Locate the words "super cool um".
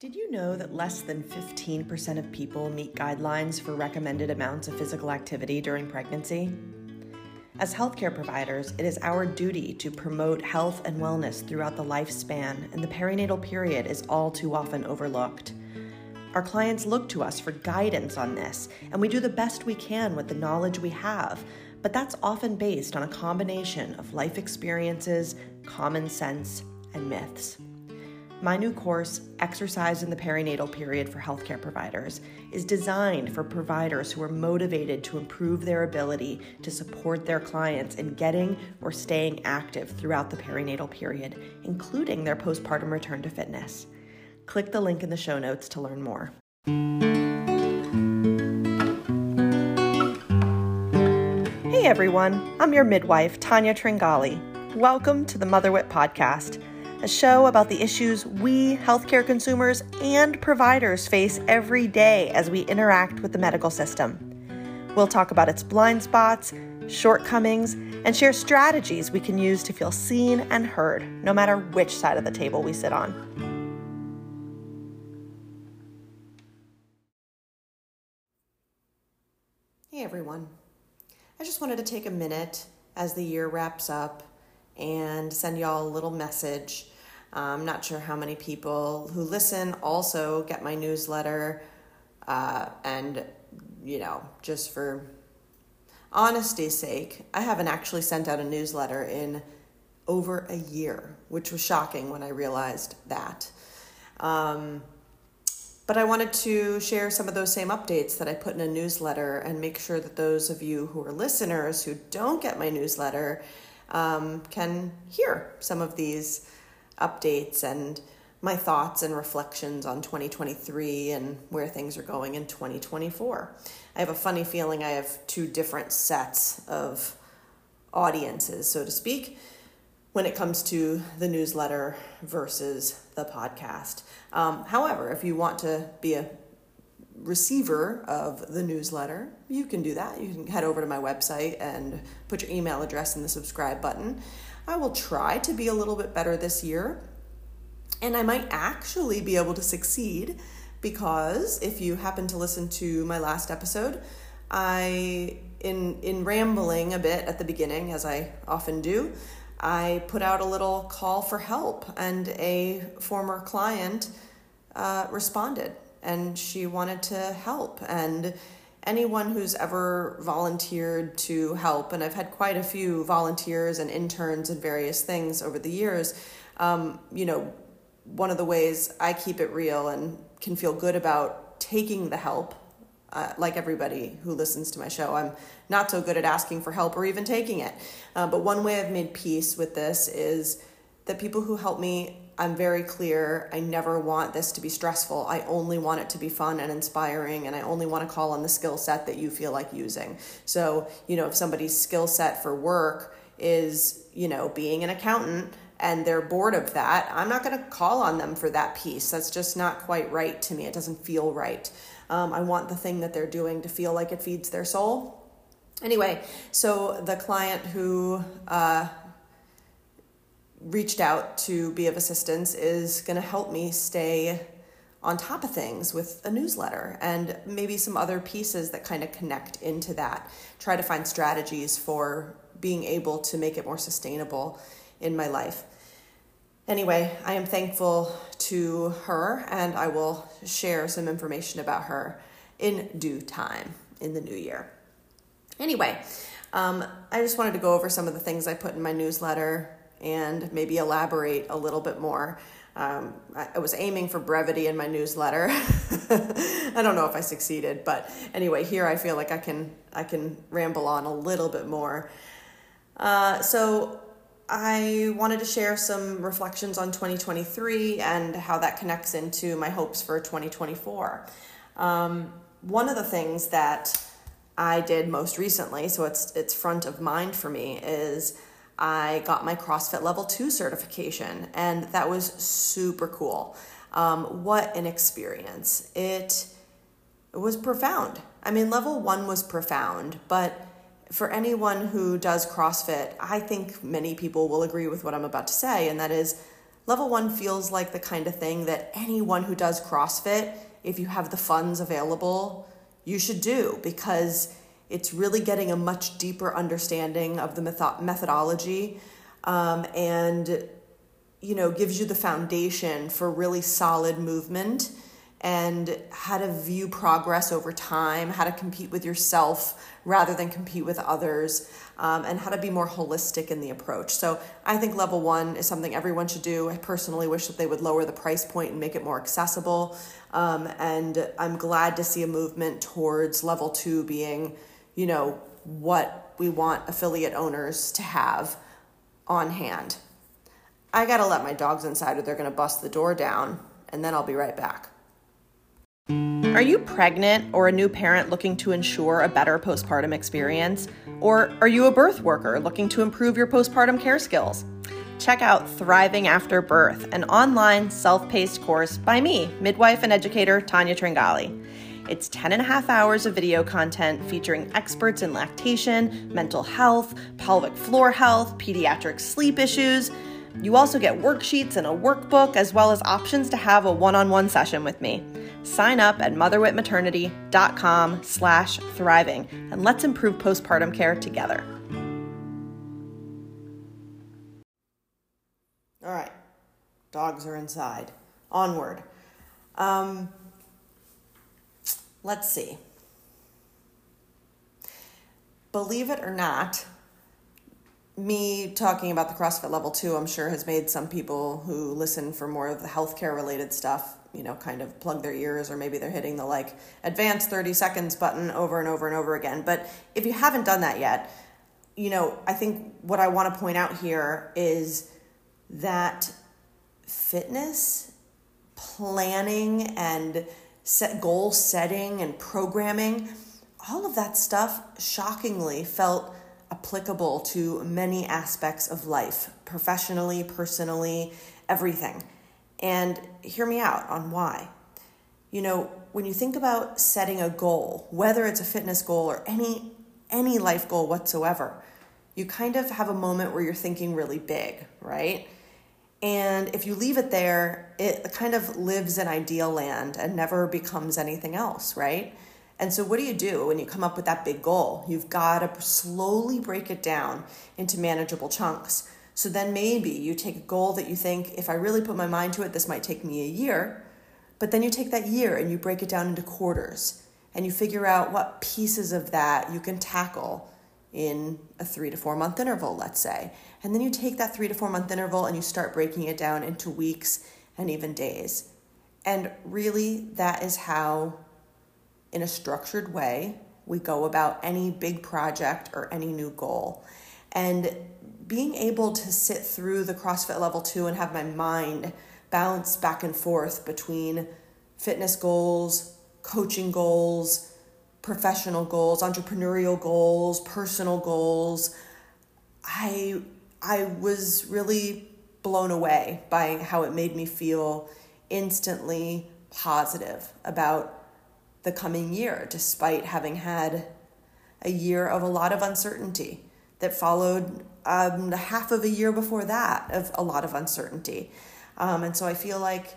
282.32-284.44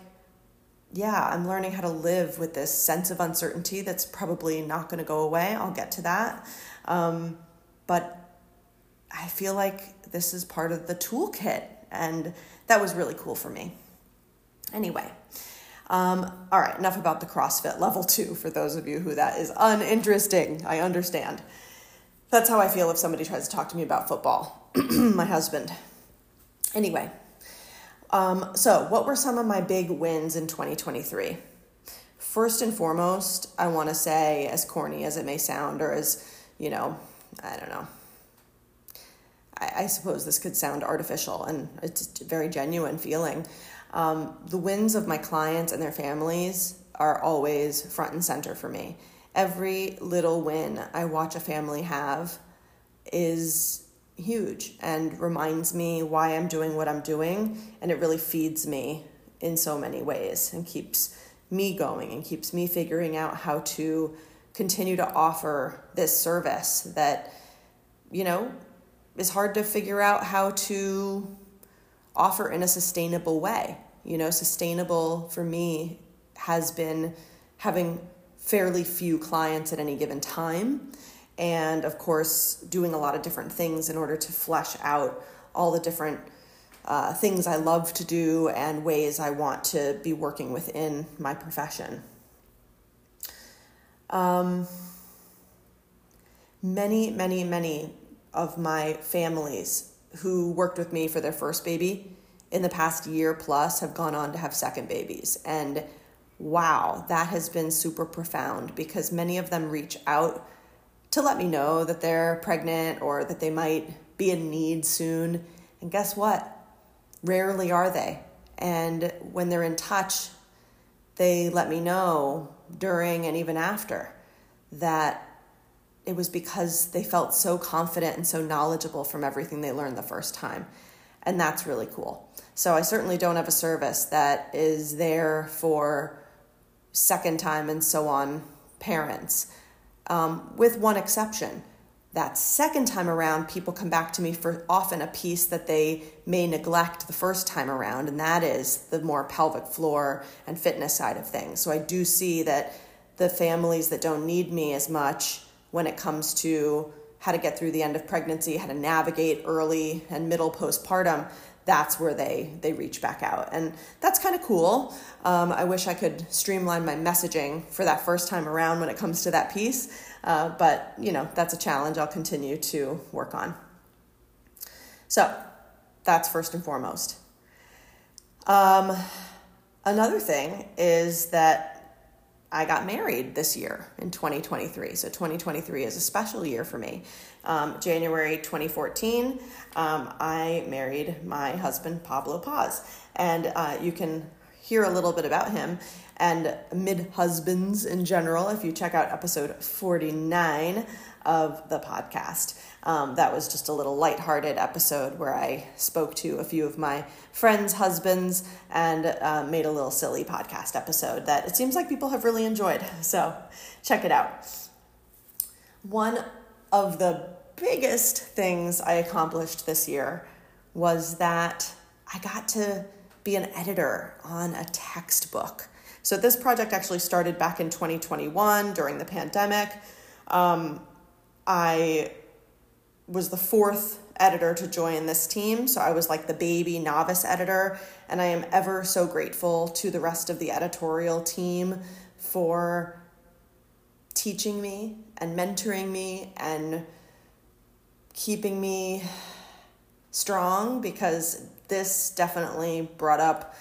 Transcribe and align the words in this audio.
yeah, 0.92 1.28
I'm 1.32 1.48
learning 1.48 1.72
how 1.72 1.82
to 1.82 1.88
live 1.88 2.38
with 2.38 2.54
this 2.54 2.72
sense 2.72 3.10
of 3.10 3.20
uncertainty 3.20 3.80
that's 3.80 4.04
probably 4.04 4.62
not 4.62 4.88
going 4.88 4.98
to 4.98 5.04
go 5.04 5.20
away. 5.20 5.54
I'll 5.54 5.72
get 5.72 5.90
to 5.92 6.02
that. 6.02 6.46
Um, 6.84 7.38
but 7.86 8.23
I 9.14 9.26
feel 9.28 9.54
like 9.54 10.10
this 10.10 10.34
is 10.34 10.44
part 10.44 10.72
of 10.72 10.86
the 10.86 10.94
toolkit, 10.94 11.64
and 11.90 12.34
that 12.66 12.80
was 12.80 12.94
really 12.94 13.14
cool 13.16 13.34
for 13.34 13.50
me. 13.50 13.72
Anyway, 14.72 15.10
um, 15.88 16.30
all 16.50 16.60
right, 16.60 16.76
enough 16.78 16.96
about 16.96 17.20
the 17.20 17.26
CrossFit 17.26 17.78
level 17.78 18.02
two 18.02 18.34
for 18.34 18.50
those 18.50 18.76
of 18.76 18.88
you 18.88 18.98
who 18.98 19.14
that 19.14 19.38
is 19.38 19.52
uninteresting. 19.56 20.64
I 20.66 20.80
understand. 20.80 21.42
That's 22.30 22.48
how 22.48 22.58
I 22.58 22.68
feel 22.68 22.90
if 22.90 22.98
somebody 22.98 23.24
tries 23.24 23.48
to 23.48 23.54
talk 23.54 23.68
to 23.68 23.76
me 23.76 23.82
about 23.82 24.08
football. 24.08 24.70
my 24.90 25.24
husband. 25.24 25.72
Anyway, 26.74 27.08
um, 28.10 28.50
so 28.56 28.86
what 28.88 29.06
were 29.06 29.14
some 29.14 29.38
of 29.38 29.46
my 29.46 29.60
big 29.60 29.90
wins 29.90 30.34
in 30.34 30.48
2023? 30.48 31.36
First 32.18 32.62
and 32.62 32.74
foremost, 32.74 33.54
I 33.56 33.68
want 33.68 33.88
to 33.90 33.94
say, 33.94 34.48
as 34.48 34.64
corny 34.64 35.04
as 35.04 35.16
it 35.16 35.24
may 35.24 35.38
sound, 35.38 35.80
or 35.80 35.92
as, 35.92 36.28
you 36.58 36.70
know, 36.70 36.98
I 37.42 37.56
don't 37.56 37.68
know. 37.68 37.86
I, 39.60 39.72
I 39.76 39.86
suppose 39.86 40.24
this 40.24 40.38
could 40.38 40.56
sound 40.56 40.82
artificial, 40.84 41.44
and 41.44 41.68
it's 41.82 42.20
a 42.20 42.24
very 42.24 42.48
genuine 42.48 42.98
feeling. 42.98 43.46
Um, 43.92 44.36
the 44.48 44.58
wins 44.58 44.94
of 44.94 45.06
my 45.06 45.18
clients 45.18 45.72
and 45.72 45.80
their 45.80 45.92
families 45.92 46.78
are 46.96 47.22
always 47.22 47.82
front 47.94 48.12
and 48.12 48.24
center 48.24 48.54
for 48.54 48.68
me 48.68 48.96
every 49.34 49.96
little 50.00 50.40
win 50.42 50.80
I 50.92 51.04
watch 51.06 51.34
a 51.34 51.40
family 51.40 51.82
have 51.82 52.38
is 53.12 53.86
huge 54.16 54.74
and 54.80 55.18
reminds 55.20 55.74
me 55.74 56.02
why 56.02 56.36
I'm 56.36 56.46
doing 56.46 56.76
what 56.76 56.88
I'm 56.88 57.00
doing. 57.00 57.74
And 57.80 57.90
it 57.90 57.98
really 57.98 58.18
feeds 58.18 58.66
me 58.66 59.04
in 59.40 59.56
so 59.56 59.76
many 59.76 60.02
ways 60.02 60.52
and 60.52 60.64
keeps 60.64 61.18
me 61.50 61.76
going 61.76 62.12
and 62.12 62.24
keeps 62.24 62.52
me 62.52 62.66
figuring 62.66 63.16
out 63.16 63.36
how 63.36 63.60
to 63.60 64.14
continue 64.54 64.96
to 64.96 65.12
offer 65.12 65.84
this 65.94 66.18
service 66.18 66.82
that, 66.94 67.32
you 68.12 68.24
know, 68.24 68.52
is 69.16 69.30
hard 69.30 69.54
to 69.54 69.62
figure 69.62 70.00
out 70.00 70.24
how 70.24 70.50
to 70.50 71.36
offer 72.16 72.50
in 72.50 72.62
a 72.62 72.68
sustainable 72.68 73.40
way. 73.40 73.76
You 74.04 74.18
know, 74.18 74.30
sustainable 74.30 75.28
for 75.28 75.44
me 75.44 76.00
has 76.36 76.70
been 76.70 77.14
having 77.58 78.00
fairly 78.38 78.84
few 78.84 79.18
clients 79.18 79.72
at 79.72 79.78
any 79.78 79.96
given 79.96 80.20
time. 80.20 80.92
And 81.38 81.84
of 81.84 81.98
course, 81.98 82.56
doing 82.68 82.92
a 82.94 82.98
lot 82.98 83.14
of 83.14 83.22
different 83.22 83.50
things 83.50 83.88
in 83.88 83.96
order 83.96 84.16
to 84.16 84.32
flesh 84.32 84.76
out 84.82 85.24
all 85.54 85.72
the 85.72 85.80
different 85.80 86.20
uh, 86.84 87.14
things 87.14 87.46
I 87.46 87.56
love 87.56 87.92
to 87.94 88.04
do 88.04 88.48
and 88.50 88.84
ways 88.84 89.18
I 89.18 89.30
want 89.30 89.64
to 89.64 89.98
be 90.02 90.12
working 90.12 90.52
within 90.52 91.06
my 91.18 91.34
profession. 91.34 92.02
Um, 94.10 94.68
many, 96.62 97.10
many, 97.10 97.42
many 97.42 97.90
of 98.34 98.58
my 98.58 98.94
families 98.94 99.92
who 100.18 100.52
worked 100.52 100.78
with 100.78 100.92
me 100.92 101.08
for 101.08 101.20
their 101.20 101.32
first 101.32 101.64
baby 101.64 102.16
in 102.50 102.62
the 102.62 102.68
past 102.68 103.06
year 103.06 103.34
plus 103.34 103.80
have 103.80 103.94
gone 103.94 104.14
on 104.14 104.32
to 104.32 104.38
have 104.38 104.54
second 104.54 104.88
babies. 104.88 105.38
And 105.44 105.82
wow, 106.38 107.04
that 107.08 107.28
has 107.28 107.48
been 107.48 107.70
super 107.70 108.04
profound 108.04 108.74
because 108.74 109.10
many 109.10 109.38
of 109.38 109.50
them 109.50 109.70
reach 109.70 109.96
out 110.06 110.48
to 111.12 111.22
let 111.22 111.38
me 111.38 111.44
know 111.44 111.84
that 111.84 112.00
they're 112.00 112.40
pregnant 112.42 113.02
or 113.02 113.24
that 113.24 113.40
they 113.40 113.50
might 113.50 114.16
be 114.16 114.30
in 114.30 114.50
need 114.50 114.84
soon. 114.84 115.44
And 115.80 115.90
guess 115.90 116.16
what? 116.16 116.48
Rarely 117.22 117.72
are 117.72 117.90
they. 117.90 118.20
And 118.58 119.12
when 119.32 119.48
they're 119.48 119.62
in 119.62 119.76
touch, 119.76 120.28
they 121.16 121.50
let 121.50 121.68
me 121.68 121.80
know 121.80 122.54
during 122.78 123.26
and 123.26 123.36
even 123.36 123.56
after 123.56 124.12
that 124.72 125.33
it 126.06 126.16
was 126.16 126.28
because 126.28 126.88
they 126.88 127.02
felt 127.02 127.34
so 127.34 127.56
confident 127.56 128.16
and 128.16 128.26
so 128.26 128.42
knowledgeable 128.42 129.04
from 129.04 129.24
everything 129.24 129.60
they 129.60 129.72
learned 129.72 129.96
the 129.96 130.02
first 130.02 130.34
time. 130.34 130.66
And 131.22 131.40
that's 131.40 131.66
really 131.66 131.86
cool. 131.86 132.28
So 132.54 132.74
I 132.74 132.82
certainly 132.82 133.16
don't 133.16 133.36
have 133.36 133.48
a 133.48 133.52
service 133.52 134.04
that 134.06 134.50
is 134.54 134.96
there 134.96 135.48
for 135.50 136.18
second 136.92 137.40
time 137.40 137.70
and 137.70 137.82
so 137.82 138.06
on 138.08 138.42
parents, 138.78 139.50
um, 140.08 140.54
with 140.56 140.78
one 140.78 140.96
exception. 140.96 141.62
That 142.12 142.38
second 142.38 142.86
time 142.86 143.08
around, 143.08 143.48
people 143.48 143.72
come 143.72 143.90
back 143.90 144.12
to 144.12 144.22
me 144.22 144.32
for 144.32 144.64
often 144.68 145.02
a 145.02 145.08
piece 145.08 145.46
that 145.46 145.66
they 145.66 146.04
may 146.26 146.46
neglect 146.46 147.08
the 147.08 147.12
first 147.12 147.48
time 147.48 147.68
around, 147.68 148.06
and 148.08 148.20
that 148.20 148.44
is 148.44 148.76
the 148.90 149.00
more 149.00 149.24
pelvic 149.24 149.66
floor 149.66 150.24
and 150.46 150.56
fitness 150.56 150.94
side 150.94 151.16
of 151.16 151.26
things. 151.28 151.58
So 151.58 151.72
I 151.72 151.78
do 151.78 152.04
see 152.04 152.44
that 152.44 152.74
the 153.16 153.28
families 153.28 153.88
that 153.88 154.00
don't 154.00 154.26
need 154.26 154.52
me 154.52 154.74
as 154.74 154.88
much 154.88 155.43
when 155.74 155.88
it 155.88 155.96
comes 155.96 156.32
to 156.34 156.92
how 157.18 157.32
to 157.32 157.38
get 157.38 157.58
through 157.58 157.72
the 157.72 157.82
end 157.82 157.96
of 157.96 158.06
pregnancy, 158.06 158.56
how 158.56 158.68
to 158.68 158.74
navigate 158.74 159.42
early 159.44 160.04
and 160.08 160.28
middle 160.28 160.48
postpartum, 160.48 161.28
that's 161.64 161.98
where 161.98 162.14
they 162.14 162.52
they 162.60 162.72
reach 162.72 163.02
back 163.02 163.24
out. 163.24 163.48
And 163.50 163.72
that's 164.00 164.20
kind 164.20 164.36
of 164.36 164.42
cool. 164.42 164.94
Um, 165.24 165.50
i 165.50 165.64
wish 165.64 165.88
i 165.88 165.94
could 165.94 166.32
streamline 166.32 166.84
my 166.84 166.94
messaging 166.94 167.64
for 167.76 167.84
that 167.84 168.04
first 168.04 168.28
time 168.28 168.46
around 168.46 168.78
when 168.78 168.88
it 168.88 168.96
comes 168.96 169.24
to 169.24 169.32
that 169.32 169.52
piece 169.52 169.82
uh, 170.22 170.50
but 170.50 170.94
you 170.96 171.10
know 171.10 171.28
that's 171.34 171.54
a 171.54 171.58
challenge 171.58 171.98
i'll 171.98 172.06
continue 172.20 172.56
to 172.56 173.00
work 173.10 173.34
on. 173.34 173.52
So 175.08 175.22
that's 176.04 176.28
first 176.28 176.54
and 176.54 176.62
foremost. 176.62 177.18
Um, 178.46 178.96
another 179.84 180.20
thing 180.20 180.68
is 180.78 181.30
that 181.30 181.73
I 182.54 182.64
got 182.64 182.86
married 182.86 183.34
this 183.34 183.56
year 183.56 183.84
in 183.98 184.12
2023. 184.12 184.94
So 184.94 185.08
2023 185.08 185.82
is 185.82 185.96
a 185.96 186.00
special 186.00 186.46
year 186.46 186.64
for 186.64 186.78
me. 186.78 187.02
Um, 187.42 187.80
January 187.80 188.36
2014, 188.36 189.40
um, 189.74 190.14
I 190.20 190.64
married 190.68 191.24
my 191.24 191.50
husband, 191.56 192.04
Pablo 192.04 192.38
Paz. 192.38 192.88
And 193.16 193.52
uh, 193.56 193.78
you 193.82 193.90
can 193.90 194.30
hear 194.62 194.84
a 194.84 194.90
little 194.90 195.12
bit 195.12 195.24
about 195.24 195.50
him 195.50 195.80
and 196.16 196.56
mid 196.74 197.10
husbands 197.14 197.84
in 197.84 198.04
general 198.04 198.48
if 198.48 198.64
you 198.64 198.72
check 198.72 198.94
out 198.94 199.10
episode 199.10 199.56
49 199.62 200.86
of 201.24 201.68
the 201.68 201.78
podcast. 201.78 202.58
Um, 202.82 203.14
that 203.14 203.32
was 203.32 203.48
just 203.48 203.68
a 203.68 203.72
little 203.72 203.96
lighthearted 203.96 204.58
episode 204.58 205.18
where 205.18 205.34
I 205.34 205.66
spoke 205.76 206.14
to 206.16 206.36
a 206.36 206.44
few 206.44 206.66
of 206.66 206.76
my 206.76 207.06
friends' 207.32 207.72
husbands 207.72 208.46
and 208.70 209.06
uh, 209.06 209.44
made 209.44 209.64
a 209.64 209.70
little 209.70 209.90
silly 209.90 210.24
podcast 210.24 210.76
episode 210.76 211.26
that 211.26 211.46
it 211.46 211.56
seems 211.56 211.74
like 211.74 211.88
people 211.88 212.10
have 212.10 212.24
really 212.24 212.44
enjoyed. 212.44 212.84
So 213.00 213.34
check 213.82 214.04
it 214.04 214.12
out. 214.12 214.46
One 215.82 216.24
of 216.72 216.98
the 216.98 217.30
biggest 217.56 218.18
things 218.18 218.80
I 218.80 218.94
accomplished 218.94 219.66
this 219.66 219.88
year 219.88 220.26
was 220.74 221.18
that 221.18 221.72
I 222.12 222.18
got 222.18 222.48
to 222.48 222.84
be 223.22 223.36
an 223.36 223.44
editor 223.54 224.14
on 224.22 224.54
a 224.54 224.64
textbook. 224.64 225.68
So 226.04 226.18
this 226.18 226.36
project 226.36 226.72
actually 226.72 226.98
started 227.00 227.38
back 227.38 227.60
in 227.60 227.70
2021 227.70 228.74
during 228.74 228.98
the 228.98 229.06
pandemic. 229.06 229.72
Um, 230.28 230.80
I 231.46 232.12
was 233.08 233.30
the 233.30 233.38
fourth 233.38 234.00
editor 234.20 234.52
to 234.54 234.68
join 234.68 235.06
this 235.06 235.26
team. 235.26 235.66
So 235.66 235.80
I 235.80 235.92
was 235.92 236.10
like 236.10 236.26
the 236.26 236.34
baby 236.34 236.78
novice 236.78 237.24
editor. 237.24 237.78
And 238.08 238.20
I 238.20 238.26
am 238.26 238.44
ever 238.52 238.84
so 238.84 239.06
grateful 239.06 239.68
to 239.68 239.90
the 239.90 239.98
rest 239.98 240.28
of 240.28 240.38
the 240.38 240.50
editorial 240.50 241.22
team 241.22 241.80
for 242.18 243.02
teaching 244.12 244.60
me 244.60 244.98
and 245.18 245.38
mentoring 245.38 245.88
me 245.88 246.34
and 246.36 246.84
keeping 248.12 248.60
me 248.60 249.02
strong 250.10 250.82
because 250.82 251.46
this 251.68 252.10
definitely 252.10 252.88
brought 252.98 253.20
up, 253.20 253.54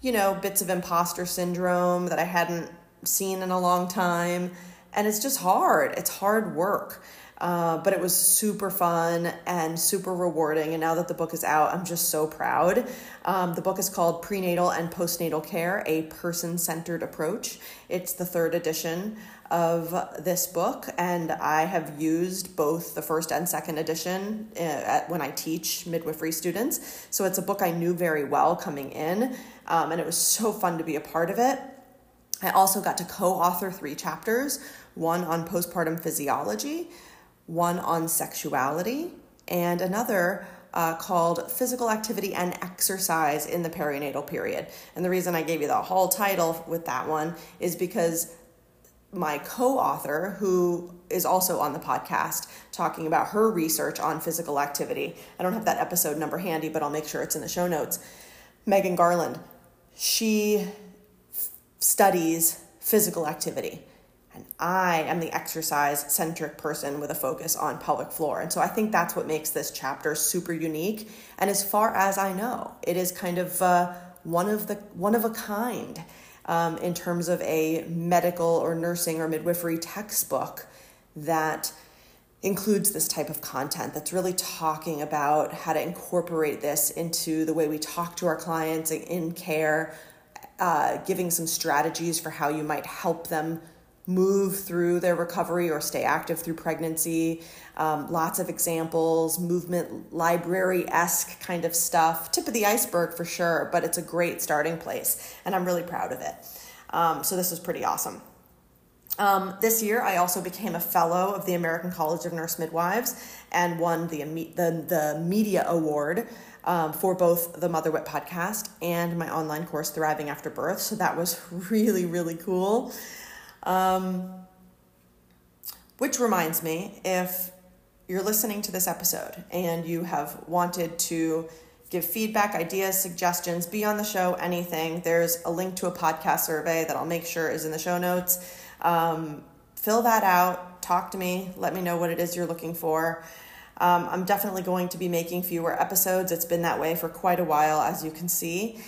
you 0.00 0.12
know, 0.12 0.34
bits 0.34 0.62
of 0.62 0.70
imposter 0.70 1.26
syndrome 1.26 2.06
that 2.06 2.18
I 2.18 2.24
hadn't 2.24 2.70
seen 3.04 3.42
in 3.42 3.50
a 3.50 3.60
long 3.60 3.88
time. 3.88 4.52
And 4.92 5.06
it's 5.06 5.20
just 5.20 5.40
hard. 5.40 5.94
It's 5.96 6.10
hard 6.10 6.54
work. 6.54 7.02
Uh, 7.40 7.78
but 7.78 7.94
it 7.94 8.00
was 8.00 8.14
super 8.14 8.70
fun 8.70 9.32
and 9.46 9.80
super 9.80 10.14
rewarding. 10.14 10.74
And 10.74 10.80
now 10.80 10.94
that 10.96 11.08
the 11.08 11.14
book 11.14 11.32
is 11.32 11.42
out, 11.42 11.72
I'm 11.72 11.86
just 11.86 12.10
so 12.10 12.26
proud. 12.26 12.86
Um, 13.24 13.54
the 13.54 13.62
book 13.62 13.78
is 13.78 13.88
called 13.88 14.20
Prenatal 14.20 14.70
and 14.70 14.90
Postnatal 14.90 15.44
Care 15.46 15.82
A 15.86 16.02
Person 16.02 16.58
Centered 16.58 17.02
Approach. 17.02 17.58
It's 17.88 18.12
the 18.12 18.26
third 18.26 18.54
edition 18.54 19.16
of 19.50 19.90
this 20.22 20.46
book, 20.46 20.86
and 20.96 21.32
I 21.32 21.64
have 21.64 22.00
used 22.00 22.54
both 22.54 22.94
the 22.94 23.02
first 23.02 23.32
and 23.32 23.48
second 23.48 23.78
edition 23.78 24.48
uh, 24.56 24.60
at, 24.60 25.10
when 25.10 25.20
I 25.20 25.30
teach 25.30 25.86
midwifery 25.86 26.30
students. 26.30 27.08
So 27.10 27.24
it's 27.24 27.38
a 27.38 27.42
book 27.42 27.60
I 27.60 27.72
knew 27.72 27.92
very 27.92 28.24
well 28.24 28.54
coming 28.54 28.92
in, 28.92 29.34
um, 29.66 29.90
and 29.90 30.00
it 30.00 30.06
was 30.06 30.16
so 30.16 30.52
fun 30.52 30.78
to 30.78 30.84
be 30.84 30.94
a 30.94 31.00
part 31.00 31.30
of 31.30 31.38
it. 31.38 31.58
I 32.42 32.50
also 32.50 32.80
got 32.80 32.96
to 32.98 33.04
co 33.04 33.32
author 33.32 33.70
three 33.70 33.94
chapters 33.94 34.60
one 34.94 35.24
on 35.24 35.46
postpartum 35.46 36.00
physiology 36.00 36.90
one 37.50 37.80
on 37.80 38.06
sexuality, 38.08 39.10
and 39.48 39.80
another 39.80 40.46
uh, 40.72 40.94
called 40.94 41.50
Physical 41.50 41.90
Activity 41.90 42.32
and 42.32 42.54
Exercise 42.62 43.46
in 43.46 43.62
the 43.62 43.70
Perinatal 43.70 44.24
Period. 44.26 44.68
And 44.94 45.04
the 45.04 45.10
reason 45.10 45.34
I 45.34 45.42
gave 45.42 45.60
you 45.60 45.66
the 45.66 45.74
whole 45.74 46.08
title 46.08 46.64
with 46.68 46.86
that 46.86 47.08
one 47.08 47.34
is 47.58 47.74
because 47.74 48.32
my 49.12 49.38
co 49.38 49.78
author, 49.78 50.36
who 50.38 50.94
is 51.10 51.26
also 51.26 51.58
on 51.58 51.72
the 51.72 51.80
podcast, 51.80 52.46
talking 52.70 53.08
about 53.08 53.28
her 53.28 53.50
research 53.50 53.98
on 53.98 54.20
physical 54.20 54.60
activity. 54.60 55.16
I 55.38 55.42
don't 55.42 55.52
have 55.52 55.64
that 55.64 55.78
episode 55.78 56.16
number 56.16 56.38
handy, 56.38 56.68
but 56.68 56.84
I'll 56.84 56.90
make 56.90 57.08
sure 57.08 57.20
it's 57.20 57.34
in 57.34 57.42
the 57.42 57.48
show 57.48 57.66
notes. 57.66 57.98
Megan 58.64 58.94
Garland, 58.94 59.40
she 59.96 60.68
f- 61.34 61.48
studies 61.80 62.62
physical 62.78 63.26
activity. 63.26 63.82
And 64.40 64.48
I 64.58 65.02
am 65.02 65.20
the 65.20 65.34
exercise 65.34 66.12
centric 66.12 66.56
person 66.56 66.98
with 66.98 67.10
a 67.10 67.14
focus 67.14 67.56
on 67.56 67.78
pelvic 67.78 68.10
floor. 68.10 68.40
And 68.40 68.52
so 68.52 68.60
I 68.60 68.66
think 68.66 68.90
that's 68.90 69.14
what 69.14 69.26
makes 69.26 69.50
this 69.50 69.70
chapter 69.70 70.14
super 70.14 70.52
unique. 70.52 71.10
And 71.38 71.50
as 71.50 71.62
far 71.68 71.94
as 71.94 72.16
I 72.16 72.32
know, 72.32 72.74
it 72.82 72.96
is 72.96 73.12
kind 73.12 73.38
of 73.38 73.60
uh, 73.60 73.92
one 74.24 74.48
of 74.48 74.66
the 74.66 74.74
one 74.94 75.14
of 75.14 75.24
a 75.24 75.30
kind 75.30 76.02
um, 76.46 76.78
in 76.78 76.94
terms 76.94 77.28
of 77.28 77.40
a 77.42 77.84
medical 77.88 78.46
or 78.46 78.74
nursing 78.74 79.20
or 79.20 79.28
midwifery 79.28 79.78
textbook 79.78 80.66
that 81.16 81.72
includes 82.42 82.92
this 82.92 83.06
type 83.06 83.28
of 83.28 83.42
content 83.42 83.92
that's 83.92 84.14
really 84.14 84.32
talking 84.32 85.02
about 85.02 85.52
how 85.52 85.74
to 85.74 85.82
incorporate 85.82 86.62
this 86.62 86.90
into 86.90 87.44
the 87.44 87.52
way 87.52 87.68
we 87.68 87.78
talk 87.78 88.16
to 88.16 88.26
our 88.26 88.36
clients 88.36 88.90
in 88.90 89.32
care, 89.32 89.94
uh, 90.58 90.96
giving 90.98 91.30
some 91.30 91.46
strategies 91.46 92.18
for 92.18 92.30
how 92.30 92.48
you 92.48 92.62
might 92.62 92.86
help 92.86 93.26
them 93.28 93.60
move 94.10 94.58
through 94.58 95.00
their 95.00 95.14
recovery 95.14 95.70
or 95.70 95.80
stay 95.80 96.02
active 96.02 96.38
through 96.40 96.54
pregnancy. 96.54 97.42
Um, 97.76 98.10
lots 98.10 98.38
of 98.38 98.48
examples, 98.48 99.38
movement 99.38 100.12
library 100.12 100.88
esque 100.88 101.40
kind 101.40 101.64
of 101.64 101.74
stuff. 101.74 102.30
Tip 102.32 102.46
of 102.48 102.54
the 102.54 102.66
iceberg 102.66 103.16
for 103.16 103.24
sure, 103.24 103.68
but 103.72 103.84
it's 103.84 103.98
a 103.98 104.02
great 104.02 104.42
starting 104.42 104.76
place, 104.76 105.36
and 105.44 105.54
I'm 105.54 105.64
really 105.64 105.82
proud 105.82 106.12
of 106.12 106.20
it. 106.20 106.34
Um, 106.90 107.22
so 107.22 107.36
this 107.36 107.52
is 107.52 107.60
pretty 107.60 107.84
awesome. 107.84 108.20
Um, 109.18 109.54
this 109.60 109.82
year, 109.82 110.02
I 110.02 110.16
also 110.16 110.40
became 110.40 110.74
a 110.74 110.80
fellow 110.80 111.34
of 111.34 111.44
the 111.44 111.54
American 111.54 111.92
College 111.92 112.24
of 112.24 112.32
Nurse 112.32 112.58
Midwives 112.58 113.22
and 113.52 113.78
won 113.78 114.08
the, 114.08 114.24
the, 114.24 114.84
the 114.88 115.22
media 115.22 115.64
award 115.68 116.26
um, 116.64 116.92
for 116.92 117.14
both 117.14 117.60
the 117.60 117.68
Mother 117.68 117.90
Wit 117.90 118.04
podcast 118.04 118.70
and 118.80 119.18
my 119.18 119.32
online 119.32 119.66
course, 119.66 119.90
Thriving 119.90 120.30
After 120.30 120.48
Birth. 120.48 120.80
So 120.80 120.96
that 120.96 121.16
was 121.16 121.40
really, 121.70 122.06
really 122.06 122.36
cool. 122.36 122.92
Um, 123.62 124.32
which 125.98 126.18
reminds 126.18 126.62
me 126.62 127.00
if 127.04 127.50
you're 128.08 128.22
listening 128.22 128.62
to 128.62 128.72
this 128.72 128.88
episode 128.88 129.44
and 129.52 129.86
you 129.86 130.02
have 130.02 130.42
wanted 130.48 130.98
to 130.98 131.48
give 131.90 132.04
feedback, 132.04 132.54
ideas, 132.54 133.00
suggestions, 133.00 133.66
be 133.66 133.84
on 133.84 133.96
the 133.96 134.04
show, 134.04 134.34
anything, 134.34 135.00
there's 135.02 135.42
a 135.44 135.50
link 135.50 135.76
to 135.76 135.86
a 135.86 135.92
podcast 135.92 136.40
survey 136.40 136.84
that 136.86 136.96
I'll 136.96 137.04
make 137.04 137.26
sure 137.26 137.50
is 137.50 137.64
in 137.64 137.72
the 137.72 137.78
show 137.78 137.98
notes. 137.98 138.58
Um, 138.80 139.42
fill 139.74 140.02
that 140.02 140.22
out, 140.22 140.80
talk 140.80 141.10
to 141.10 141.18
me, 141.18 141.50
let 141.56 141.74
me 141.74 141.82
know 141.82 141.96
what 141.96 142.10
it 142.10 142.18
is 142.18 142.34
you're 142.34 142.46
looking 142.46 142.74
for. 142.74 143.22
Um, 143.76 144.08
I'm 144.10 144.24
definitely 144.24 144.62
going 144.62 144.88
to 144.90 144.98
be 144.98 145.08
making 145.08 145.42
fewer 145.42 145.80
episodes. 145.80 146.32
It's 146.32 146.44
been 146.44 146.62
that 146.62 146.80
way 146.80 146.94
for 146.94 147.08
quite 147.08 147.40
a 147.40 147.44
while, 147.44 147.80
as 147.80 148.04
you 148.04 148.10
can 148.10 148.28
see. 148.28 148.80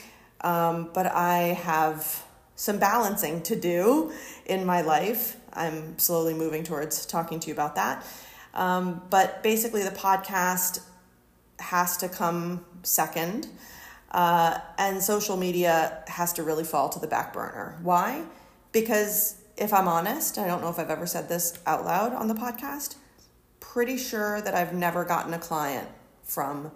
Um, 0.42 0.90
but 0.92 1.06
I 1.06 1.58
have 1.64 2.24
some 2.62 2.78
balancing 2.78 3.42
to 3.42 3.56
do 3.56 4.12
in 4.46 4.64
my 4.64 4.82
life. 4.82 5.36
I'm 5.52 5.98
slowly 5.98 6.32
moving 6.32 6.62
towards 6.62 7.04
talking 7.04 7.40
to 7.40 7.48
you 7.48 7.54
about 7.54 7.74
that. 7.74 8.06
Um, 8.54 9.02
but 9.10 9.42
basically, 9.42 9.82
the 9.82 9.90
podcast 9.90 10.80
has 11.58 11.96
to 11.96 12.08
come 12.08 12.64
second, 12.84 13.48
uh, 14.12 14.60
and 14.78 15.02
social 15.02 15.36
media 15.36 16.04
has 16.06 16.32
to 16.34 16.44
really 16.44 16.62
fall 16.62 16.88
to 16.90 17.00
the 17.00 17.08
back 17.08 17.32
burner. 17.32 17.80
Why? 17.82 18.22
Because 18.70 19.42
if 19.56 19.72
I'm 19.72 19.88
honest, 19.88 20.38
I 20.38 20.46
don't 20.46 20.62
know 20.62 20.70
if 20.70 20.78
I've 20.78 20.90
ever 20.90 21.06
said 21.06 21.28
this 21.28 21.58
out 21.66 21.84
loud 21.84 22.14
on 22.14 22.28
the 22.28 22.34
podcast, 22.34 22.94
pretty 23.58 23.98
sure 23.98 24.40
that 24.40 24.54
I've 24.54 24.72
never 24.72 25.04
gotten 25.04 25.34
a 25.34 25.38
client 25.40 25.88
from 26.22 26.70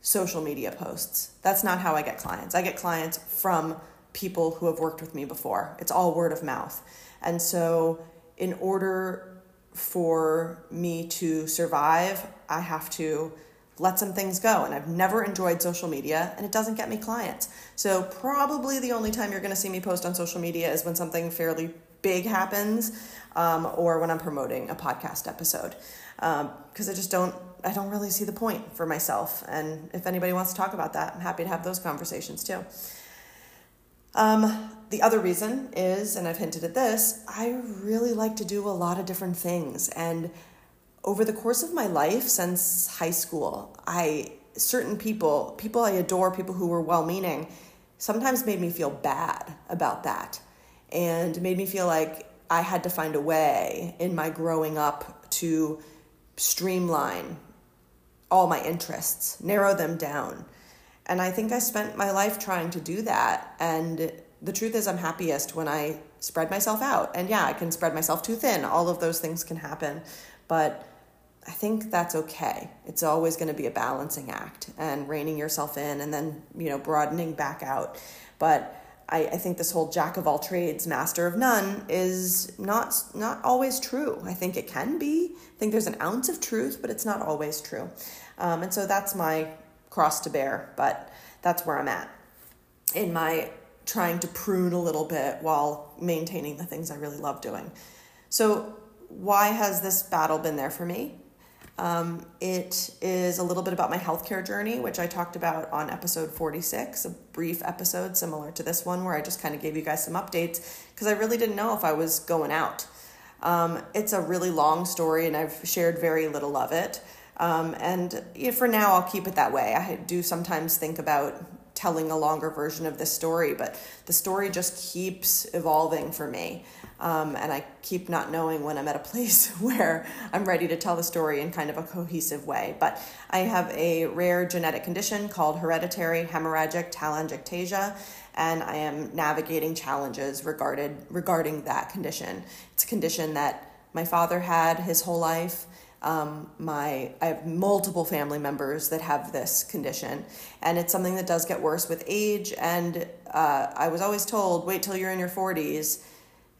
social 0.00 0.42
media 0.42 0.72
posts. 0.72 1.30
That's 1.42 1.62
not 1.62 1.78
how 1.78 1.94
I 1.94 2.02
get 2.02 2.18
clients. 2.18 2.56
I 2.56 2.62
get 2.62 2.76
clients 2.76 3.18
from 3.18 3.76
people 4.12 4.52
who 4.52 4.66
have 4.66 4.78
worked 4.78 5.00
with 5.00 5.14
me 5.14 5.24
before. 5.24 5.76
It's 5.78 5.90
all 5.90 6.14
word 6.14 6.32
of 6.32 6.42
mouth. 6.42 6.82
And 7.22 7.40
so, 7.40 8.04
in 8.36 8.54
order 8.54 9.28
for 9.74 10.64
me 10.70 11.06
to 11.08 11.46
survive, 11.46 12.26
I 12.48 12.60
have 12.60 12.90
to 12.90 13.32
let 13.78 13.98
some 13.98 14.12
things 14.12 14.38
go. 14.38 14.64
And 14.64 14.74
I've 14.74 14.88
never 14.88 15.24
enjoyed 15.24 15.62
social 15.62 15.88
media 15.88 16.34
and 16.36 16.44
it 16.44 16.52
doesn't 16.52 16.76
get 16.76 16.88
me 16.88 16.96
clients. 16.96 17.48
So, 17.76 18.02
probably 18.02 18.80
the 18.80 18.92
only 18.92 19.10
time 19.10 19.32
you're 19.32 19.40
going 19.40 19.54
to 19.54 19.56
see 19.56 19.68
me 19.68 19.80
post 19.80 20.04
on 20.04 20.14
social 20.14 20.40
media 20.40 20.72
is 20.72 20.84
when 20.84 20.94
something 20.94 21.30
fairly 21.30 21.72
big 22.02 22.26
happens 22.26 23.12
um, 23.36 23.66
or 23.76 23.98
when 23.98 24.10
I'm 24.10 24.18
promoting 24.18 24.68
a 24.70 24.74
podcast 24.74 25.28
episode. 25.28 25.74
Because 26.16 26.88
um, 26.88 26.92
I 26.92 26.94
just 26.94 27.10
don't, 27.10 27.34
I 27.64 27.72
don't 27.72 27.90
really 27.90 28.10
see 28.10 28.24
the 28.24 28.32
point 28.32 28.76
for 28.76 28.86
myself. 28.86 29.44
And 29.48 29.88
if 29.94 30.06
anybody 30.06 30.32
wants 30.32 30.52
to 30.52 30.56
talk 30.56 30.74
about 30.74 30.92
that, 30.92 31.14
I'm 31.14 31.20
happy 31.20 31.44
to 31.44 31.48
have 31.48 31.64
those 31.64 31.78
conversations 31.78 32.44
too. 32.44 32.64
Um, 34.14 34.70
the 34.90 35.02
other 35.02 35.18
reason 35.18 35.70
is, 35.74 36.16
and 36.16 36.28
I've 36.28 36.38
hinted 36.38 36.64
at 36.64 36.74
this, 36.74 37.24
I 37.26 37.60
really 37.82 38.12
like 38.12 38.36
to 38.36 38.44
do 38.44 38.68
a 38.68 38.70
lot 38.70 38.98
of 38.98 39.06
different 39.06 39.36
things. 39.36 39.88
And 39.90 40.30
over 41.04 41.24
the 41.24 41.32
course 41.32 41.62
of 41.62 41.72
my 41.72 41.86
life 41.86 42.24
since 42.24 42.86
high 42.98 43.10
school, 43.10 43.76
I 43.86 44.32
certain 44.54 44.98
people, 44.98 45.54
people 45.56 45.82
I 45.82 45.92
adore, 45.92 46.30
people 46.30 46.54
who 46.54 46.68
were 46.68 46.82
well 46.82 47.06
meaning, 47.06 47.48
sometimes 47.98 48.44
made 48.44 48.60
me 48.60 48.70
feel 48.70 48.90
bad 48.90 49.54
about 49.68 50.04
that 50.04 50.40
and 50.92 51.40
made 51.40 51.56
me 51.56 51.66
feel 51.66 51.86
like 51.86 52.28
I 52.50 52.60
had 52.60 52.82
to 52.82 52.90
find 52.90 53.14
a 53.14 53.20
way 53.20 53.96
in 53.98 54.14
my 54.14 54.28
growing 54.28 54.76
up 54.76 55.30
to 55.30 55.80
streamline 56.36 57.38
all 58.30 58.46
my 58.46 58.62
interests, 58.62 59.42
narrow 59.42 59.74
them 59.74 59.96
down. 59.96 60.44
And 61.12 61.20
I 61.20 61.30
think 61.30 61.52
I 61.52 61.58
spent 61.58 61.94
my 61.94 62.10
life 62.10 62.38
trying 62.38 62.70
to 62.70 62.80
do 62.80 63.02
that. 63.02 63.54
And 63.60 64.10
the 64.40 64.50
truth 64.50 64.74
is, 64.74 64.88
I'm 64.88 64.96
happiest 64.96 65.54
when 65.54 65.68
I 65.68 66.00
spread 66.20 66.50
myself 66.50 66.80
out. 66.80 67.14
And 67.14 67.28
yeah, 67.28 67.44
I 67.44 67.52
can 67.52 67.70
spread 67.70 67.92
myself 67.92 68.22
too 68.22 68.34
thin. 68.34 68.64
All 68.64 68.88
of 68.88 68.98
those 68.98 69.20
things 69.20 69.44
can 69.44 69.58
happen. 69.58 70.00
But 70.48 70.88
I 71.46 71.50
think 71.50 71.90
that's 71.90 72.14
okay. 72.14 72.70
It's 72.86 73.02
always 73.02 73.36
going 73.36 73.48
to 73.48 73.54
be 73.54 73.66
a 73.66 73.70
balancing 73.70 74.30
act 74.30 74.70
and 74.78 75.06
reining 75.06 75.36
yourself 75.36 75.76
in 75.76 76.00
and 76.00 76.14
then, 76.14 76.40
you 76.56 76.70
know, 76.70 76.78
broadening 76.78 77.34
back 77.34 77.62
out. 77.62 78.00
But 78.38 78.82
I, 79.10 79.26
I 79.26 79.36
think 79.36 79.58
this 79.58 79.70
whole 79.70 79.90
jack 79.90 80.16
of 80.16 80.26
all 80.26 80.38
trades, 80.38 80.86
master 80.86 81.26
of 81.26 81.36
none 81.36 81.84
is 81.90 82.58
not 82.58 82.94
not 83.14 83.44
always 83.44 83.78
true. 83.80 84.18
I 84.24 84.32
think 84.32 84.56
it 84.56 84.66
can 84.66 84.98
be. 84.98 85.32
I 85.34 85.58
think 85.58 85.72
there's 85.72 85.86
an 85.86 86.00
ounce 86.00 86.30
of 86.30 86.40
truth, 86.40 86.78
but 86.80 86.88
it's 86.88 87.04
not 87.04 87.20
always 87.20 87.60
true. 87.60 87.90
Um, 88.38 88.62
and 88.62 88.72
so 88.72 88.86
that's 88.86 89.14
my 89.14 89.48
cross 89.92 90.20
to 90.20 90.30
bear, 90.30 90.72
but 90.74 91.12
that's 91.42 91.66
where 91.66 91.78
I'm 91.78 91.88
at 91.88 92.08
in 92.94 93.12
my 93.12 93.50
trying 93.84 94.18
to 94.20 94.28
prune 94.28 94.72
a 94.72 94.80
little 94.80 95.04
bit 95.04 95.36
while 95.42 95.92
maintaining 96.00 96.56
the 96.56 96.64
things 96.64 96.90
I 96.90 96.96
really 96.96 97.18
love 97.18 97.42
doing. 97.42 97.70
So, 98.30 98.78
why 99.08 99.48
has 99.48 99.82
this 99.82 100.02
battle 100.02 100.38
been 100.38 100.56
there 100.56 100.70
for 100.70 100.86
me? 100.86 101.16
Um, 101.78 102.24
it 102.40 102.90
is 103.02 103.38
a 103.38 103.42
little 103.42 103.62
bit 103.62 103.74
about 103.74 103.90
my 103.90 103.98
healthcare 103.98 104.46
journey, 104.46 104.80
which 104.80 104.98
I 104.98 105.06
talked 105.06 105.36
about 105.36 105.70
on 105.70 105.90
episode 105.90 106.30
46, 106.30 107.04
a 107.04 107.10
brief 107.10 107.60
episode 107.62 108.16
similar 108.16 108.50
to 108.52 108.62
this 108.62 108.86
one, 108.86 109.04
where 109.04 109.14
I 109.14 109.20
just 109.20 109.42
kind 109.42 109.54
of 109.54 109.60
gave 109.60 109.76
you 109.76 109.82
guys 109.82 110.04
some 110.04 110.14
updates 110.14 110.86
because 110.94 111.06
I 111.06 111.12
really 111.12 111.36
didn't 111.36 111.56
know 111.56 111.76
if 111.76 111.84
I 111.84 111.92
was 111.92 112.20
going 112.20 112.50
out. 112.50 112.86
Um, 113.42 113.82
it's 113.94 114.14
a 114.14 114.20
really 114.22 114.50
long 114.50 114.86
story, 114.86 115.26
and 115.26 115.36
I've 115.36 115.60
shared 115.64 115.98
very 115.98 116.28
little 116.28 116.56
of 116.56 116.72
it. 116.72 117.02
Um, 117.38 117.74
and 117.78 118.22
you 118.34 118.46
know, 118.46 118.52
for 118.52 118.68
now, 118.68 118.94
I'll 118.94 119.10
keep 119.10 119.26
it 119.26 119.34
that 119.34 119.52
way. 119.52 119.74
I 119.74 119.96
do 119.96 120.22
sometimes 120.22 120.76
think 120.76 120.98
about 120.98 121.44
telling 121.74 122.10
a 122.10 122.16
longer 122.16 122.50
version 122.50 122.86
of 122.86 122.98
this 122.98 123.10
story, 123.10 123.54
but 123.54 123.76
the 124.06 124.12
story 124.12 124.50
just 124.50 124.92
keeps 124.92 125.46
evolving 125.54 126.12
for 126.12 126.28
me. 126.28 126.64
Um, 127.00 127.34
and 127.34 127.52
I 127.52 127.64
keep 127.82 128.08
not 128.08 128.30
knowing 128.30 128.62
when 128.62 128.78
I'm 128.78 128.86
at 128.86 128.94
a 128.94 129.00
place 129.00 129.48
where 129.60 130.06
I'm 130.32 130.44
ready 130.44 130.68
to 130.68 130.76
tell 130.76 130.94
the 130.94 131.02
story 131.02 131.40
in 131.40 131.50
kind 131.50 131.70
of 131.70 131.78
a 131.78 131.82
cohesive 131.82 132.46
way. 132.46 132.76
But 132.78 133.00
I 133.30 133.38
have 133.38 133.70
a 133.70 134.06
rare 134.06 134.46
genetic 134.46 134.84
condition 134.84 135.28
called 135.28 135.58
hereditary 135.58 136.24
hemorrhagic 136.24 136.92
telangiectasia, 136.92 137.96
and 138.36 138.62
I 138.62 138.76
am 138.76 139.14
navigating 139.16 139.74
challenges 139.74 140.44
regarded 140.44 140.96
regarding 141.10 141.64
that 141.64 141.88
condition. 141.88 142.44
It's 142.74 142.84
a 142.84 142.86
condition 142.86 143.34
that 143.34 143.68
my 143.92 144.04
father 144.04 144.40
had 144.40 144.78
his 144.78 145.02
whole 145.02 145.18
life. 145.18 145.66
Um, 146.02 146.50
my 146.58 147.12
I 147.20 147.26
have 147.26 147.46
multiple 147.46 148.04
family 148.04 148.38
members 148.38 148.88
that 148.90 149.00
have 149.00 149.32
this 149.32 149.64
condition, 149.64 150.24
and 150.62 150.76
it's 150.78 150.92
something 150.92 151.14
that 151.16 151.26
does 151.26 151.46
get 151.46 151.62
worse 151.62 151.88
with 151.88 152.04
age. 152.06 152.52
And 152.58 153.06
uh, 153.32 153.68
I 153.74 153.88
was 153.88 154.00
always 154.00 154.24
told, 154.24 154.66
wait 154.66 154.82
till 154.82 154.96
you're 154.96 155.12
in 155.12 155.18
your 155.18 155.28
40s 155.28 156.02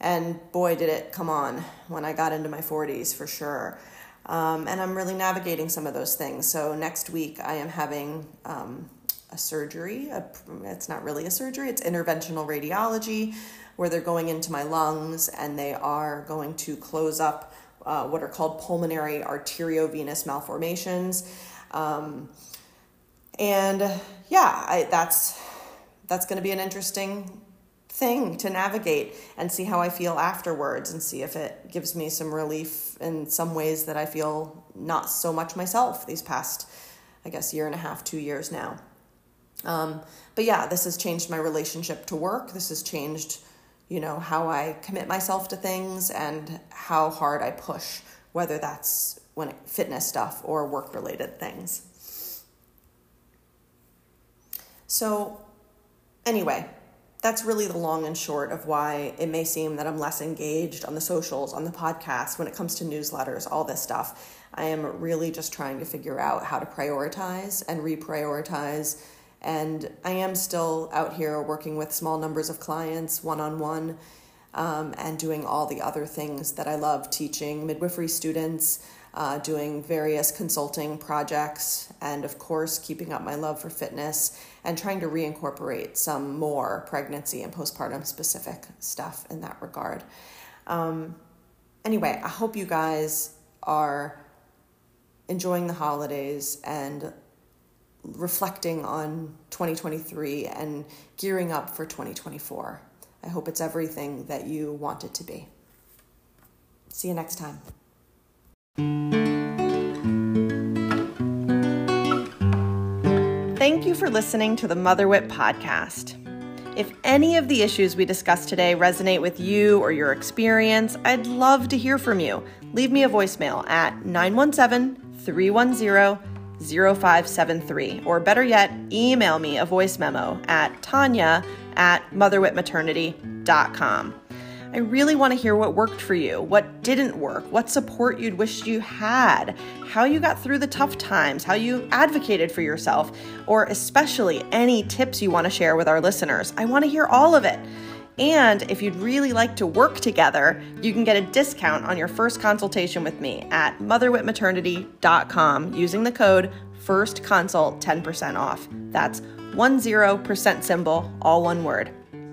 and 0.02 0.40
boy, 0.50 0.74
did 0.74 0.88
it 0.88 1.12
come 1.12 1.31
on 1.31 1.64
when 1.88 2.05
I 2.05 2.12
got 2.12 2.33
into 2.33 2.48
my 2.48 2.59
40s 2.59 3.14
for 3.14 3.26
sure. 3.26 3.78
Um, 4.26 4.68
and 4.68 4.81
I'm 4.81 4.96
really 4.96 5.14
navigating 5.14 5.68
some 5.68 5.87
of 5.87 5.94
those 5.94 6.16
things. 6.16 6.46
So 6.48 6.74
next 6.74 7.11
week, 7.11 7.38
I 7.42 7.55
am 7.55 7.68
having 7.68 8.26
um, 8.44 8.90
a 9.31 9.38
surgery. 9.38 10.11
A, 10.11 10.24
it's 10.64 10.88
not 10.88 11.02
really 11.05 11.26
a 11.26 11.31
surgery, 11.31 11.68
it's 11.68 11.83
interventional 11.83 12.46
radiology, 12.46 13.35
where 13.76 13.88
they're 13.88 14.00
going 14.00 14.28
into 14.28 14.52
my 14.52 14.62
lungs 14.62 15.28
and 15.28 15.59
they 15.59 15.72
are 15.72 16.24
going 16.28 16.55
to 16.55 16.76
close 16.76 17.20
up 17.20 17.51
uh, 17.86 18.06
what 18.08 18.22
are 18.22 18.28
called 18.28 18.60
pulmonary 18.60 19.20
arteriovenous 19.20 20.26
malformations. 20.26 21.32
Um, 21.70 22.28
and 23.38 23.80
yeah, 24.28 24.64
I, 24.68 24.86
that's 24.90 25.40
that's 26.06 26.26
going 26.26 26.36
to 26.36 26.42
be 26.42 26.50
an 26.50 26.60
interesting 26.60 27.40
thing 27.88 28.36
to 28.38 28.50
navigate 28.50 29.14
and 29.36 29.52
see 29.52 29.64
how 29.64 29.80
I 29.80 29.88
feel 29.88 30.14
afterwards 30.14 30.92
and 30.92 31.02
see 31.02 31.22
if 31.22 31.36
it 31.36 31.70
gives 31.70 31.94
me 31.94 32.08
some 32.08 32.34
relief 32.34 32.96
in 33.00 33.28
some 33.28 33.54
ways 33.54 33.84
that 33.84 33.96
I 33.96 34.06
feel 34.06 34.64
not 34.74 35.10
so 35.10 35.32
much 35.32 35.56
myself 35.56 36.06
these 36.06 36.22
past, 36.22 36.68
I 37.24 37.28
guess, 37.28 37.52
year 37.52 37.66
and 37.66 37.74
a 37.74 37.78
half, 37.78 38.02
two 38.02 38.18
years 38.18 38.50
now. 38.50 38.78
Um, 39.64 40.00
but 40.34 40.44
yeah, 40.44 40.66
this 40.66 40.84
has 40.84 40.96
changed 40.96 41.30
my 41.30 41.36
relationship 41.36 42.06
to 42.06 42.16
work. 42.16 42.52
This 42.52 42.70
has 42.70 42.82
changed, 42.82 43.38
you 43.88 44.00
know, 44.00 44.18
how 44.18 44.48
I 44.48 44.76
commit 44.82 45.08
myself 45.08 45.48
to 45.48 45.56
things 45.56 46.10
and 46.10 46.60
how 46.70 47.10
hard 47.10 47.42
I 47.42 47.50
push, 47.50 48.00
whether 48.32 48.58
that's 48.58 49.20
when 49.34 49.48
it, 49.48 49.56
fitness 49.66 50.06
stuff 50.06 50.40
or 50.44 50.66
work 50.66 50.94
related 50.94 51.38
things. 51.38 52.42
So, 54.86 55.40
anyway, 56.26 56.68
that's 57.22 57.44
really 57.44 57.66
the 57.66 57.78
long 57.78 58.04
and 58.04 58.18
short 58.18 58.50
of 58.50 58.66
why 58.66 59.14
it 59.18 59.28
may 59.28 59.44
seem 59.44 59.76
that 59.76 59.86
I'm 59.86 59.98
less 59.98 60.20
engaged 60.20 60.84
on 60.84 60.94
the 60.94 61.00
socials, 61.00 61.54
on 61.54 61.64
the 61.64 61.70
podcast, 61.70 62.38
when 62.38 62.48
it 62.48 62.54
comes 62.54 62.74
to 62.76 62.84
newsletters, 62.84 63.50
all 63.50 63.64
this 63.64 63.80
stuff. 63.80 64.38
I 64.54 64.64
am 64.64 65.00
really 65.00 65.30
just 65.30 65.52
trying 65.52 65.78
to 65.78 65.84
figure 65.84 66.18
out 66.18 66.44
how 66.44 66.58
to 66.58 66.66
prioritize 66.66 67.62
and 67.68 67.80
reprioritize. 67.80 69.02
And 69.42 69.90
I 70.05 70.12
am 70.12 70.35
still 70.35 70.88
out 70.92 71.14
here 71.14 71.42
working 71.42 71.76
with 71.76 71.92
small 71.92 72.18
numbers 72.18 72.48
of 72.48 72.59
clients 72.61 73.22
one 73.22 73.40
on 73.40 73.59
one. 73.59 73.98
and 74.55 75.18
doing 75.18 75.44
all 75.44 75.66
the 75.66 75.81
other 75.81 76.07
things 76.07 76.52
that 76.52 76.68
I 76.68 76.76
love 76.76 77.11
teaching 77.11 77.66
midwifery 77.66 78.09
students, 78.09 78.87
uh, 79.14 79.38
doing 79.38 79.83
various 79.83 80.31
consulting 80.31 80.98
projects, 80.98 81.92
and 82.00 82.24
of 82.24 82.38
course, 82.38 82.78
keeping 82.78 83.12
up 83.12 83.22
my 83.22 83.35
love 83.35 83.61
for 83.61 83.70
fitness 83.70 84.42
and 84.64 84.76
trying 84.76 85.00
to 85.00 85.07
reincorporate 85.07 85.96
some 85.96 86.38
more 86.38 86.85
pregnancy 86.88 87.42
and 87.42 87.52
postpartum 87.52 88.07
specific 88.07 88.64
stuff 88.78 89.26
in 89.31 89.40
that 89.40 89.57
regard. 89.61 90.02
Um, 90.66 91.16
anyway, 91.85 92.20
I 92.22 92.28
hope 92.28 92.57
you 92.57 92.64
guys 92.64 93.35
are 93.62 94.18
enjoying 95.28 95.66
the 95.66 95.74
holidays 95.74 96.61
and 96.64 97.12
reflecting 98.04 98.84
on 98.84 99.34
2023 99.50 100.46
and 100.46 100.84
gearing 101.16 101.52
up 101.52 101.70
for 101.70 101.86
2024. 101.86 102.80
I 103.24 103.28
hope 103.28 103.48
it's 103.48 103.60
everything 103.60 104.26
that 104.26 104.46
you 104.46 104.72
want 104.72 105.04
it 105.04 105.14
to 105.14 105.24
be. 105.24 105.46
See 106.88 107.08
you 107.08 107.14
next 107.14 107.38
time. 107.38 107.60
Thank 113.56 113.86
you 113.86 113.94
for 113.94 114.10
listening 114.10 114.56
to 114.56 114.66
the 114.66 114.74
Motherwit 114.74 115.28
podcast. 115.28 116.18
If 116.76 116.90
any 117.04 117.36
of 117.36 117.48
the 117.48 117.62
issues 117.62 117.94
we 117.94 118.04
discussed 118.04 118.48
today 118.48 118.74
resonate 118.74 119.20
with 119.20 119.38
you 119.38 119.78
or 119.78 119.92
your 119.92 120.10
experience, 120.10 120.96
I'd 121.04 121.26
love 121.26 121.68
to 121.68 121.78
hear 121.78 121.98
from 121.98 122.18
you. 122.18 122.42
Leave 122.72 122.90
me 122.90 123.04
a 123.04 123.08
voicemail 123.08 123.68
at 123.68 124.04
917 124.04 124.96
310 125.18 126.31
0573, 126.70 128.03
or 128.05 128.20
better 128.20 128.44
yet, 128.44 128.70
email 128.90 129.38
me 129.38 129.57
a 129.59 129.64
voice 129.64 129.98
memo 129.98 130.38
at 130.46 130.83
tanya 130.83 131.42
at 131.77 132.03
motherwitmaternity.com. 132.11 134.14
I 134.75 134.79
really 134.79 135.14
want 135.14 135.35
to 135.35 135.38
hear 135.38 135.55
what 135.55 135.75
worked 135.75 136.01
for 136.01 136.14
you, 136.14 136.40
what 136.40 136.83
didn't 136.83 137.18
work, 137.18 137.44
what 137.53 137.68
support 137.68 138.18
you'd 138.18 138.38
wished 138.38 138.66
you 138.66 138.81
had, 138.81 139.55
how 139.87 140.05
you 140.05 140.18
got 140.18 140.40
through 140.40 140.61
the 140.61 140.66
tough 140.66 140.96
times, 140.96 141.44
how 141.44 141.53
you 141.53 141.87
advocated 141.92 142.51
for 142.51 142.62
yourself, 142.62 143.12
or 143.46 143.64
especially 143.64 144.42
any 144.51 144.83
tips 144.85 145.20
you 145.20 145.31
want 145.31 145.44
to 145.44 145.51
share 145.51 145.77
with 145.77 145.88
our 145.88 146.01
listeners. 146.01 146.55
I 146.57 146.64
want 146.64 146.85
to 146.85 146.90
hear 146.90 147.05
all 147.05 147.35
of 147.35 147.44
it. 147.44 147.61
And 148.18 148.70
if 148.70 148.83
you'd 148.83 148.96
really 148.96 149.33
like 149.33 149.57
to 149.57 149.66
work 149.66 150.01
together, 150.01 150.62
you 150.83 150.92
can 150.92 151.05
get 151.05 151.16
a 151.16 151.22
discount 151.22 151.87
on 151.87 151.96
your 151.96 152.09
first 152.09 152.40
consultation 152.40 153.03
with 153.03 153.20
me 153.20 153.46
at 153.51 153.79
motherwitmaternity.com 153.79 155.75
using 155.75 156.03
the 156.03 156.12
code 156.12 156.53
first 156.79 157.22
consult 157.22 157.81
10% 157.81 158.37
off. 158.37 158.68
That's 158.90 159.20
10% 159.55 160.62
symbol, 160.62 161.12
all 161.22 161.42
one 161.42 161.64
word. 161.64 161.90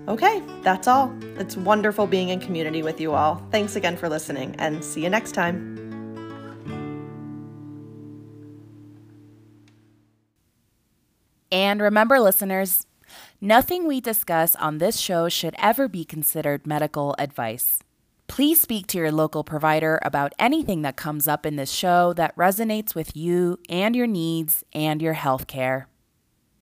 Okay, 0.08 0.42
that's 0.62 0.88
all. 0.88 1.14
It's 1.36 1.56
wonderful 1.56 2.06
being 2.06 2.30
in 2.30 2.40
community 2.40 2.82
with 2.82 3.00
you 3.00 3.14
all. 3.14 3.42
Thanks 3.50 3.76
again 3.76 3.96
for 3.96 4.08
listening 4.08 4.56
and 4.58 4.84
see 4.84 5.02
you 5.02 5.10
next 5.10 5.32
time. 5.32 5.76
And 11.52 11.80
remember, 11.80 12.20
listeners, 12.20 12.86
nothing 13.40 13.86
we 13.86 14.00
discuss 14.00 14.54
on 14.56 14.78
this 14.78 14.98
show 14.98 15.28
should 15.28 15.54
ever 15.58 15.88
be 15.88 16.04
considered 16.04 16.66
medical 16.66 17.14
advice. 17.18 17.80
Please 18.28 18.60
speak 18.60 18.86
to 18.86 18.98
your 18.98 19.10
local 19.10 19.42
provider 19.42 19.98
about 20.02 20.32
anything 20.38 20.82
that 20.82 20.96
comes 20.96 21.26
up 21.26 21.44
in 21.44 21.56
this 21.56 21.72
show 21.72 22.12
that 22.12 22.36
resonates 22.36 22.94
with 22.94 23.16
you 23.16 23.58
and 23.68 23.96
your 23.96 24.06
needs 24.06 24.64
and 24.72 25.02
your 25.02 25.14
health 25.14 25.46
care. 25.46 25.88